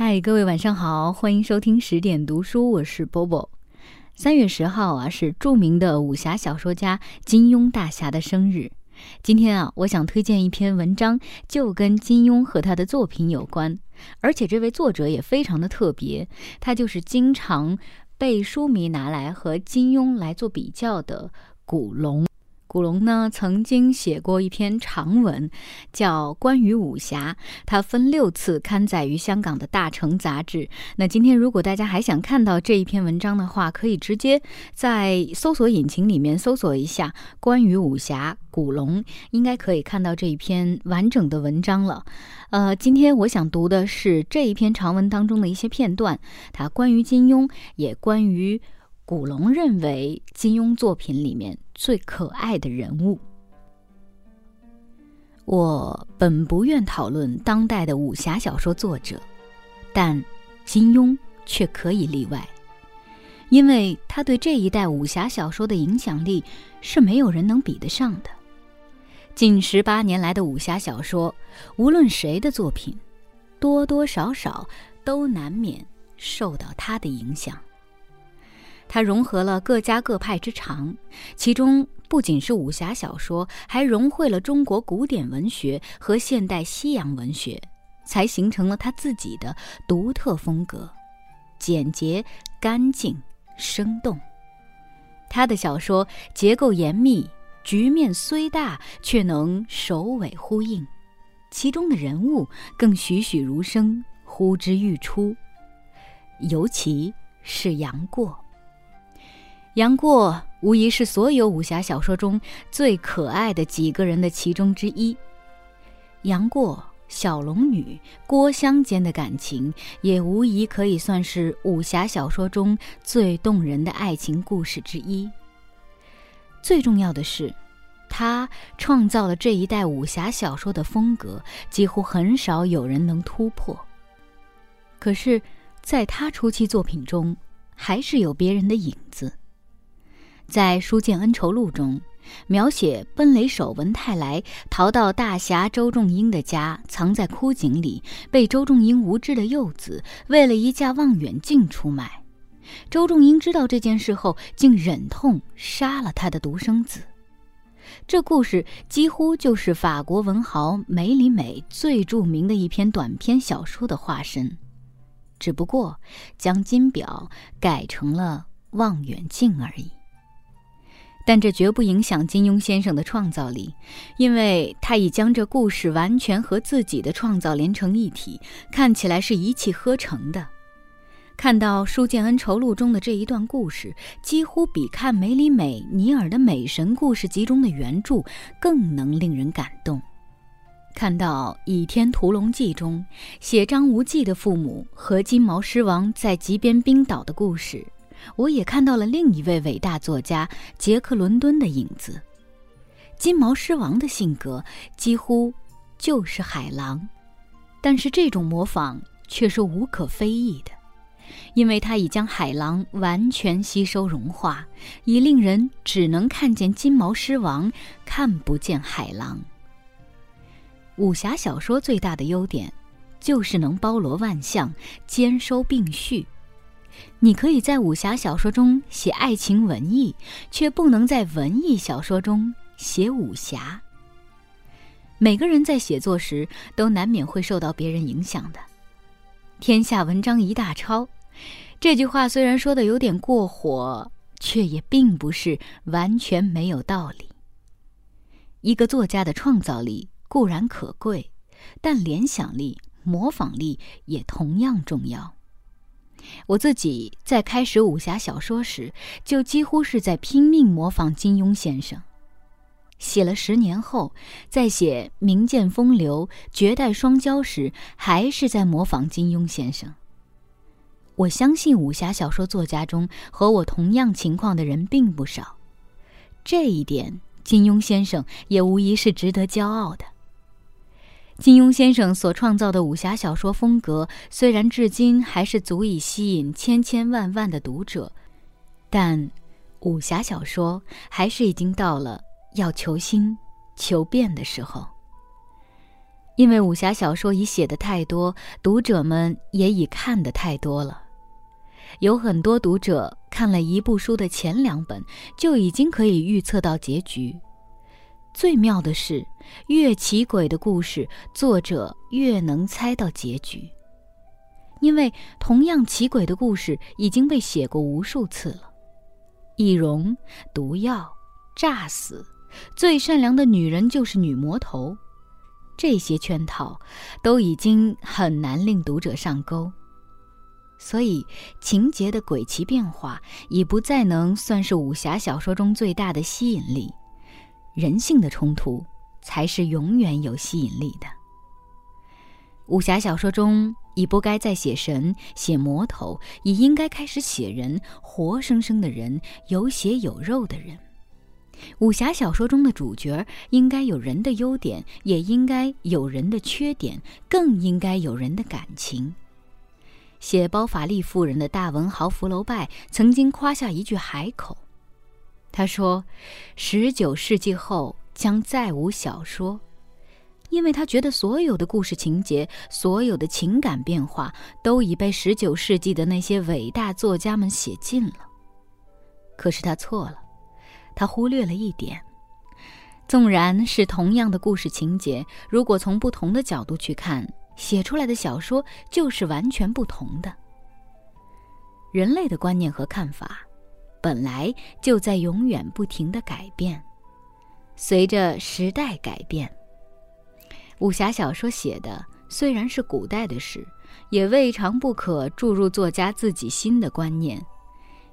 [0.00, 3.50] 嗨，各位晚上好，欢迎收听十点读书，我是波波。
[4.14, 8.70] 三月十号啊，是著名的武侠小说家金庸大侠的生日。
[9.24, 13.76] 今天啊，我想推荐一篇文章，就跟金庸和他的作品有关，
[14.20, 16.28] 而且这位作者也非常的特别，
[16.60, 17.76] 他就是经常
[18.16, 21.32] 被书迷拿来和金庸来做比较的
[21.64, 22.24] 古龙。
[22.68, 25.50] 古龙呢，曾经写过一篇长文，
[25.90, 30.68] 叫《关于武侠》，它分六次刊载于香港的《大成》杂志。
[30.96, 34.42] 那今天如果大家还想看到这一篇文章的话，可以直接
[34.74, 42.04] 在搜索引擎里面搜索一下“关于武侠古龙”，应该可以看到这一篇完整的文章了。
[42.50, 46.18] 呃，今天我想读的是这一篇长文当中的一些片段，
[46.52, 48.60] 它关于金庸，也关于。
[49.08, 53.18] 古龙认为金庸作品里面最可爱的人物。
[55.46, 59.18] 我本不愿讨论当代的武侠小说作者，
[59.94, 60.22] 但
[60.66, 61.16] 金庸
[61.46, 62.46] 却可以例外，
[63.48, 66.44] 因为他对这一代武侠小说的影响力
[66.82, 68.28] 是没有人能比得上的。
[69.34, 71.34] 近十八年来的武侠小说，
[71.76, 72.94] 无论谁的作品，
[73.58, 74.68] 多多少少
[75.02, 75.82] 都难免
[76.18, 77.58] 受到他的影响。
[78.88, 80.96] 它融合了各家各派之长，
[81.36, 87.60] 其中不仅是武侠小说，还融汇了中国古典文学和现代西洋文学，
[88.06, 89.54] 才形成了他自己的
[89.86, 90.90] 独特风格，
[91.58, 92.24] 简洁、
[92.58, 93.14] 干净、
[93.58, 94.18] 生动。
[95.28, 97.28] 他的小说结构严密，
[97.62, 100.86] 局面虽大，却能首尾呼应，
[101.50, 105.36] 其中的人物更栩栩如生，呼之欲出，
[106.48, 108.34] 尤其是杨过。
[109.78, 115.16] 杨过无疑是所有武侠小说中最可爱的几个人的其中之一。
[116.22, 125.30] 杨过、小龙女、郭襄间的感情，也无疑可以算是武侠小说中最动人的爱情故事之一。
[126.60, 127.54] 最重要的是，
[128.10, 131.40] 他创造了这一代武侠小说的风格，
[131.70, 133.78] 几乎很少有人能突破。
[134.98, 135.40] 可是，
[135.82, 137.36] 在他初期作品中，
[137.76, 139.32] 还是有别人的影子。
[140.48, 142.00] 在《书剑恩仇录》中，
[142.46, 152.24] 描写奔雷手文泰来逃到大侠周仲英的家，藏在枯井里，被周仲英无知的幼子为了一架望远镜出卖。
[152.88, 157.00] 周仲英知道这件事后，竟忍痛杀了他的独生子。
[158.06, 164.56] 这故事几乎就是法国文豪梅里美最著名的一篇短篇小说的化身，
[165.38, 165.98] 只不过
[166.38, 167.30] 将金表
[167.60, 169.90] 改成了望远镜而已。
[171.28, 173.74] 但这绝不影响金庸先生的创造力，
[174.16, 178.40] 因为他已将这故事完全和自己的创造连成一体，
[178.72, 180.46] 看起来是一气呵成的。
[181.36, 188.22] 看到《书剑恩仇录》中的这一段故事，几乎比看梅里美尼尔的《美神故事集》中的原著
[188.58, 190.00] 更能令人感动。
[190.94, 193.04] 看到《倚天屠龙记》中
[193.38, 197.86] 写张无忌的父母和金毛狮王在极边冰岛的故事。
[198.36, 200.48] 我也看到了另一位伟大作家
[200.78, 202.20] 杰克·伦敦的影子。
[203.16, 204.64] 金毛狮王的性格
[204.96, 205.52] 几乎
[205.98, 207.08] 就是海狼，
[207.80, 210.70] 但是这种模仿却是无可非议的，
[211.54, 214.64] 因为他已将海狼完全吸收融化，
[215.04, 217.72] 以令人只能看见金毛狮王，
[218.04, 219.40] 看不见海狼。
[220.96, 222.72] 武侠小说最大的优点，
[223.18, 224.72] 就是能包罗万象，
[225.06, 226.24] 兼收并蓄。
[227.20, 230.14] 你可以在武侠小说中写爱情文艺，
[230.50, 233.80] 却不能在文艺小说中写武侠。
[235.18, 238.60] 每个人在写作时都难免会受到别人影响的。
[239.60, 241.08] 天下文章一大抄，
[241.80, 247.28] 这句话虽然说的有点过火，却也并不是完全没有道理。
[248.60, 251.30] 一个作家的创造力固然可贵，
[251.80, 255.34] 但联想力、模仿力也同样重要。
[256.46, 258.92] 我自己在开始武侠小说时，
[259.24, 262.02] 就几乎是在拼命模仿金庸先生。
[262.98, 264.12] 写了十年后，
[264.48, 269.94] 在写《名剑风流》《绝代双骄》时，还是在模仿金庸先生。
[271.14, 275.56] 我相信武侠小说作家中和我同样情况的人并不少，
[276.44, 280.04] 这一点金庸先生也无疑是值得骄傲的。
[281.38, 288.10] 金庸先生所创造的武侠小说风格，虽然至今还是足以吸引千千万万的读者，
[288.90, 289.30] 但
[289.80, 292.20] 武侠小说还是已经到了
[292.56, 293.38] 要求新、
[293.76, 294.84] 求变的时候。
[296.36, 301.02] 因为武侠小说已写的太多，读者们也已看的太多了。
[302.00, 305.00] 有很多读者看了一部书的前两本，
[305.38, 307.36] 就已经可以预测到结局。
[308.38, 309.26] 最妙的是，
[309.66, 313.68] 越奇诡的故事，作者越能猜到结局。
[314.80, 318.70] 因为同样奇诡的故事已经被写过无数次了。
[319.56, 320.16] 易容、
[320.54, 321.12] 毒药、
[321.56, 322.24] 诈死、
[322.76, 324.96] 最善良的女人就是女魔头。
[325.76, 326.80] 这些圈套
[327.24, 329.72] 都已经很难令读者上钩，
[330.78, 331.26] 所以
[331.60, 336.88] 情节的诡奇变化已不再能算是武侠小说中最大的吸引力，
[337.78, 338.84] 人性的冲突
[339.22, 341.06] 才是永远有吸引力的。
[342.66, 350.76] 武侠小说中已不该再写神、写魔头，已应该开始写人，活生生的人，有血有肉的人。
[351.78, 359.14] 武侠小说中的主角应该有人的优点，也应该有人的缺点，更应该有人的感情。
[360.18, 364.56] 写包法利夫人的大文豪福楼拜曾经夸下一句海口，
[365.50, 366.04] 他说
[366.56, 369.58] ：“十九世纪后将再无小说，
[370.50, 378.26] 因为他觉得所有的故事情节、所有的情感变化都已被十九世纪的那些伟大作家们写尽了。”
[379.36, 380.18] 可是他错了。
[380.94, 382.00] 他忽略了一点：
[383.06, 387.24] 纵然是同样的故事情节，如果从不同的角度去看，
[387.54, 390.32] 写出来的小说就是完全不同的。
[391.92, 393.38] 人类的观念和看法，
[394.08, 396.82] 本来就在永远不停的改变，
[397.76, 399.54] 随着时代改变。
[400.78, 403.62] 武侠小说写的虽然是古代的事，
[404.08, 407.38] 也未尝不可注入作家自己新的观念，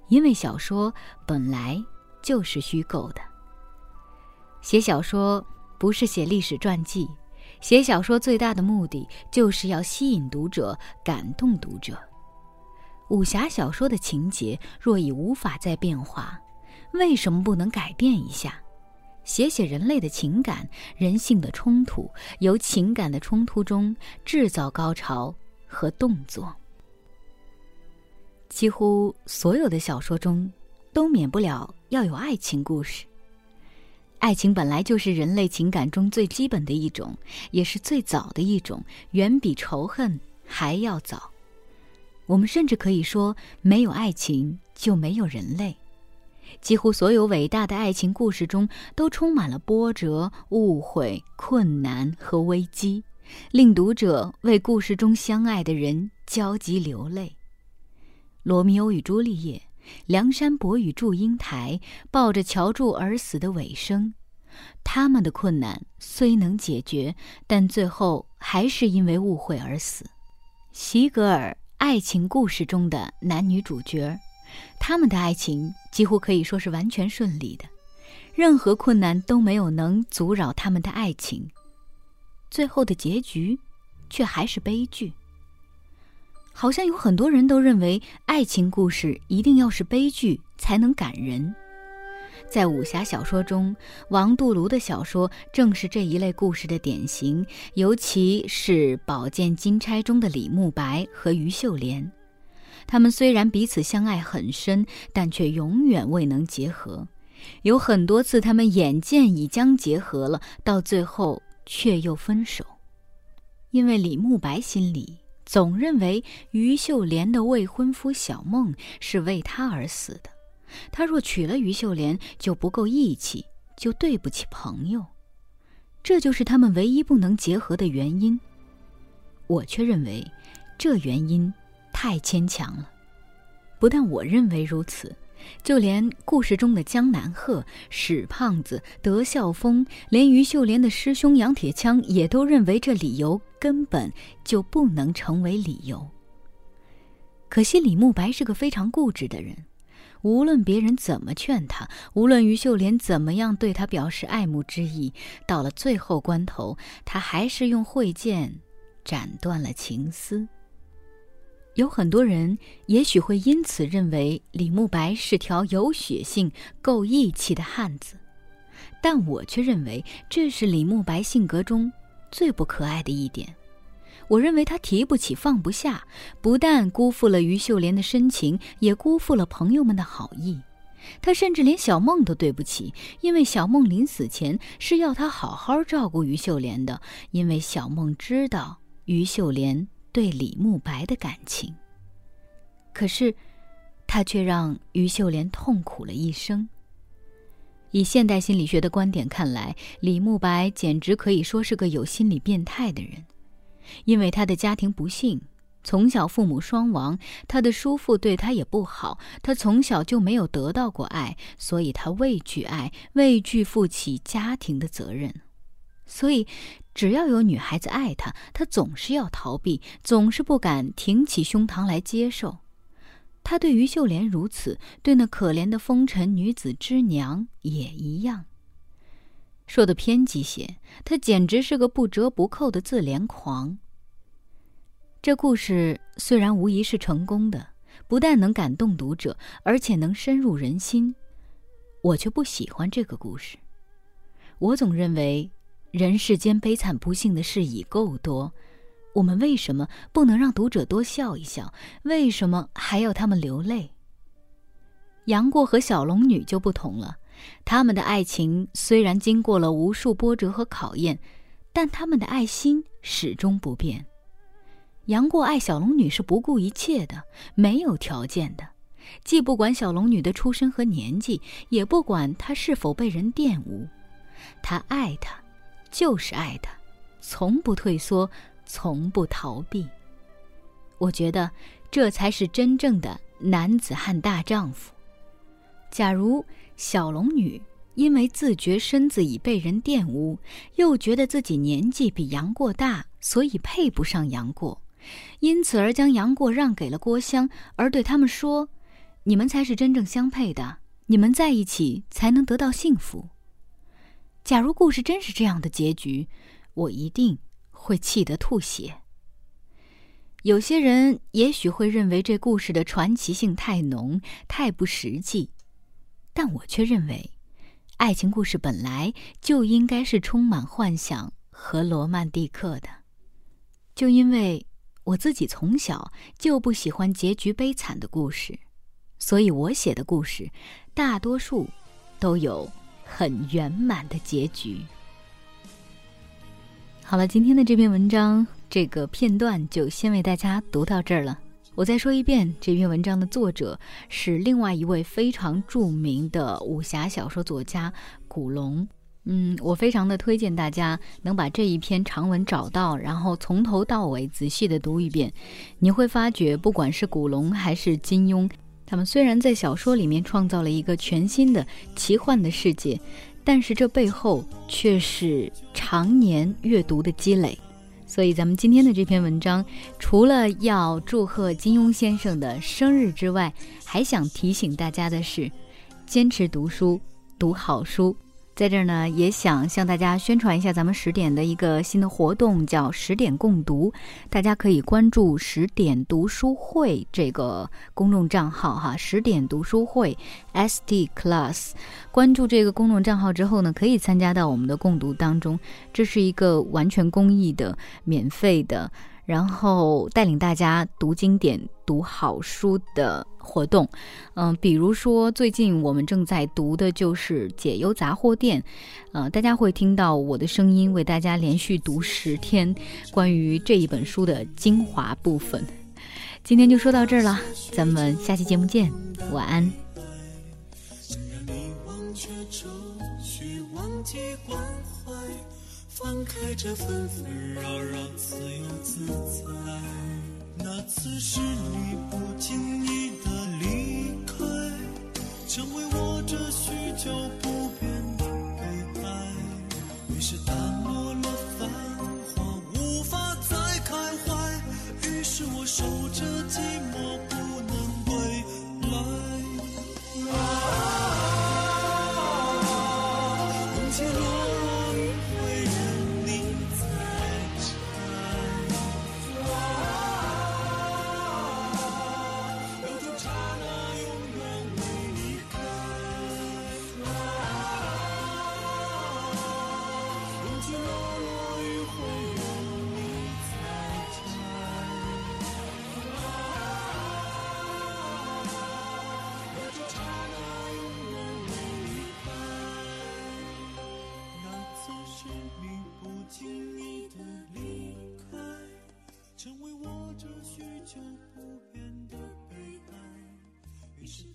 [0.10, 0.94] 因为小说
[1.26, 1.82] 本来。
[2.22, 3.22] 就是虚构的。
[4.60, 5.46] 写小说
[5.78, 7.08] 不是写历史传记，
[7.62, 11.96] 写小说最大的目的就是要吸引读者、感动读者。
[13.10, 16.40] 武侠小说的情节若已无法再变化，
[16.94, 18.56] 为什么不能改变一下？
[19.24, 22.10] 写写人类的情感、人性的冲突，
[22.40, 25.34] 由情感的冲突中制造高潮
[25.68, 26.56] 和动作。
[28.50, 30.52] 几乎所有的小说中。
[30.96, 33.06] 都免不了要有爱情故事。
[34.20, 37.14] 爱情本来就是人类情感中最基本的一种，
[37.52, 38.82] 也是最早的一种，
[39.12, 41.30] 远比仇恨还要早。
[42.26, 45.78] 我们甚至可以说，没有爱情就没有人类。
[46.62, 53.04] 几乎所有伟大的爱情故事中，都充满了波折、误会、困难和危机，
[53.52, 57.36] 令读者为故事中相爱的人焦急流泪。
[58.44, 59.62] 罗密欧与朱丽叶。
[60.08, 61.80] 梁山伯与祝英台
[62.10, 64.16] 抱着乔柱而死的尾声，
[64.84, 70.04] 他们的困难虽能解决，但最后还是因为误会而死。
[70.72, 74.18] 席格尔爱情故事中的男女主角，
[74.80, 77.66] 他们的爱情几乎可以说是完全顺利的，
[78.34, 81.50] 任何困难都没有能阻扰他们的爱情。
[82.50, 83.60] 最后的结局，
[84.10, 85.14] 却还是悲剧。
[86.54, 91.54] 好像有很多人都认为，爱情故事一定要是悲剧才能感人。
[92.50, 93.76] 在武侠小说中，
[94.10, 102.10] 王杜庐的小说正是这一类故事的典型，尤其是《宝剑金钗》中的李慕白和于秀莲。
[102.88, 107.08] 他们虽然彼此相爱很深，但却永远未能结合。
[107.64, 112.64] 有很多次，他们眼见已将结合了，到最后却又分手，
[113.72, 115.18] 因为李慕白心里。
[115.46, 120.30] 总认为于秀莲的未婚夫小梦是为他而死的，
[120.92, 123.46] 他若娶了于秀莲就不够义气，
[123.78, 125.06] 就对不起朋友，
[126.04, 128.40] 这就是他们唯一不能结合的原因。
[129.48, 130.26] 我却认为，
[130.78, 131.54] 这原因
[131.94, 132.90] 太牵强了。
[133.80, 135.16] 不但我认为如此。
[135.62, 144.12] 就连故事中的江南鹤、史胖子、德孝峰，连于秀莲的师兄杨铁枪也都认为这理由根本
[144.44, 146.10] 就不能成为理由。
[147.48, 149.56] 可惜李慕白是个非常固执的人，
[150.26, 155.14] 无论别人怎么劝他，无论于秀莲怎么样对他表示爱慕之意，
[155.46, 158.52] 到了最后关头，他还是用慧剑
[159.04, 160.48] 斩断了情丝。
[161.76, 166.52] 有很多人也许会因此认为李慕白是条有血性、
[166.82, 168.18] 够义气的汉子，
[169.04, 171.92] 但我却认为这是李慕白性格中
[172.32, 173.56] 最不可爱的一点。
[174.28, 176.08] 我认为他提不起放不下，
[176.42, 180.60] 不但辜负了于秀莲的深情，也辜负了朋友们的好意。
[181.22, 182.92] 他甚至连小梦都对不起，
[183.22, 191.76] 因为小梦临死前是要他好好照顾于秀莲的，因为小梦知道于秀莲对李慕白的感情。
[192.92, 193.36] 可是，
[194.08, 196.68] 他却让于秀莲痛苦了一生。
[197.92, 203.24] 以现代心理学的观点看来，李慕白简直可以说是个有心理变态的人，
[204.06, 205.42] 因为他的家庭不幸。
[205.84, 215.42] 从小父母双亡，他的叔父对他也不好，他从小就没有得到过爱，所以他畏惧爱，畏惧负起家庭的责任，
[216.08, 216.48] 所以
[216.96, 222.58] 只要有女孩子爱他，他总是要逃避，总是不敢挺起胸膛来接受。
[223.44, 228.46] 他对于秀莲如此，对那可怜的风尘女子之娘也一样。
[229.68, 233.78] 说的偏激些，他简直是个不折不扣的自怜狂。
[235.22, 237.68] 这故事虽然无疑是成功的，
[238.08, 241.16] 不但能感动读者，而且能深入人心，
[242.02, 243.58] 我却不喜欢这个故事。
[244.60, 245.50] 我总认为，
[245.92, 248.54] 人世间悲惨不幸的事已够多，
[249.14, 251.74] 我们为什么不能让读者多笑一笑？
[252.04, 253.90] 为什么还要他们流泪？
[255.26, 257.18] 杨过和小龙女就不同了，
[257.64, 261.20] 他们的爱情虽然经过了无数波折和考验，
[261.74, 264.06] 但他们的爱心始终不变。
[265.06, 267.24] 杨过爱小龙女是不顾一切的，
[267.54, 268.68] 没有条件的，
[269.24, 273.88] 既不管小龙女的出身和年纪，也不管她是否被人玷污，
[274.64, 275.36] 他爱她，
[275.92, 276.72] 就是爱她，
[277.22, 278.28] 从不退缩，
[278.66, 279.88] 从不逃避。
[280.98, 281.52] 我觉得
[281.92, 284.92] 这才是真正的男子汉大丈夫。
[285.96, 286.44] 假如
[286.76, 287.62] 小龙女
[287.94, 290.38] 因为自觉身子已被人玷污，
[290.76, 294.82] 又觉得自己年纪比杨过大，所以配不上杨过。
[295.40, 298.68] 因此而将杨过让给了郭襄，而对他们说
[299.24, 303.30] ：“你们才是真正相配的，你们在一起才能得到幸福。”
[304.44, 306.28] 假如故事真是这样的结局，
[306.74, 307.38] 我一定
[307.72, 308.96] 会气得吐血。
[310.44, 315.50] 有些人也许会认为这故事的传奇性太浓、太不实际，
[316.36, 317.32] 但我却认为，
[317.98, 319.12] 爱情故事本来
[319.42, 322.90] 就应该是充满幻想和罗曼蒂克的，
[323.96, 324.68] 就因为。
[325.06, 328.58] 我自己从小就不喜欢结局悲惨的故事，
[329.20, 330.50] 所以我写的故事
[330.96, 331.70] 大多数
[332.20, 332.68] 都有
[333.04, 334.82] 很圆满的结局。
[337.04, 341.40] 好了，今天的这篇文章这个片段就先为大家读到这儿了。
[341.76, 343.78] 我再说一遍，这篇文章的作者
[344.08, 347.92] 是另外一位非常著名的武侠小说作家
[348.30, 348.88] 古龙。
[349.26, 355.34] 嗯，我非常的推荐大家能把这一篇长文找到，然后从头到尾仔细的读一遍。
[355.80, 358.50] 你会发觉，不管是古龙还是金庸，
[358.86, 362.98] 他们虽然在小说里面创造了一个全新的奇幻的世界，
[363.44, 367.60] 但是这背后却是常年阅读的积累。
[368.16, 369.66] 所以，咱们今天的这篇文章，
[370.00, 373.54] 除了要祝贺金庸先生的生日之外，
[373.84, 375.52] 还想提醒大家的是，
[376.06, 377.02] 坚持读书，
[377.38, 378.16] 读好书。
[378.56, 383.92] 在这儿呢，也想向大家宣传一下咱们十点的一个新的活动，叫十点共读。
[384.30, 390.18] 大家可以关注十点读书会这个公众账号哈，十点读书会
[390.54, 391.72] S D Class。
[392.12, 395.60] 关注这个公众账号之后呢，可以参加到我们的共读当中。
[395.92, 398.90] 这是一个完全公益的、免费的。
[399.26, 403.88] 然后带领大家读经典、读好书的活动，
[404.36, 408.62] 嗯，比如说最近我们正在读的就是《解忧杂货店》，
[409.14, 412.74] 呃，大家会听到我的声音为大家连续读十天
[413.12, 415.66] 关于这一本书的精华部分。
[416.44, 417.40] 今天就说到这儿了，
[417.72, 418.92] 咱们下期节目见，
[419.32, 419.72] 晚安。
[425.98, 429.05] 放开这纷纷扰扰，自由自
[431.06, 431.20] 只。
[431.20, 434.38] 是你不经意的离开，
[435.48, 437.50] 成为我这许久不
[490.18, 491.00] 着许久
[491.34, 491.42] 不
[491.72, 492.18] 变的
[492.50, 492.56] 悲
[492.92, 492.94] 哀，
[494.02, 494.26] 于是。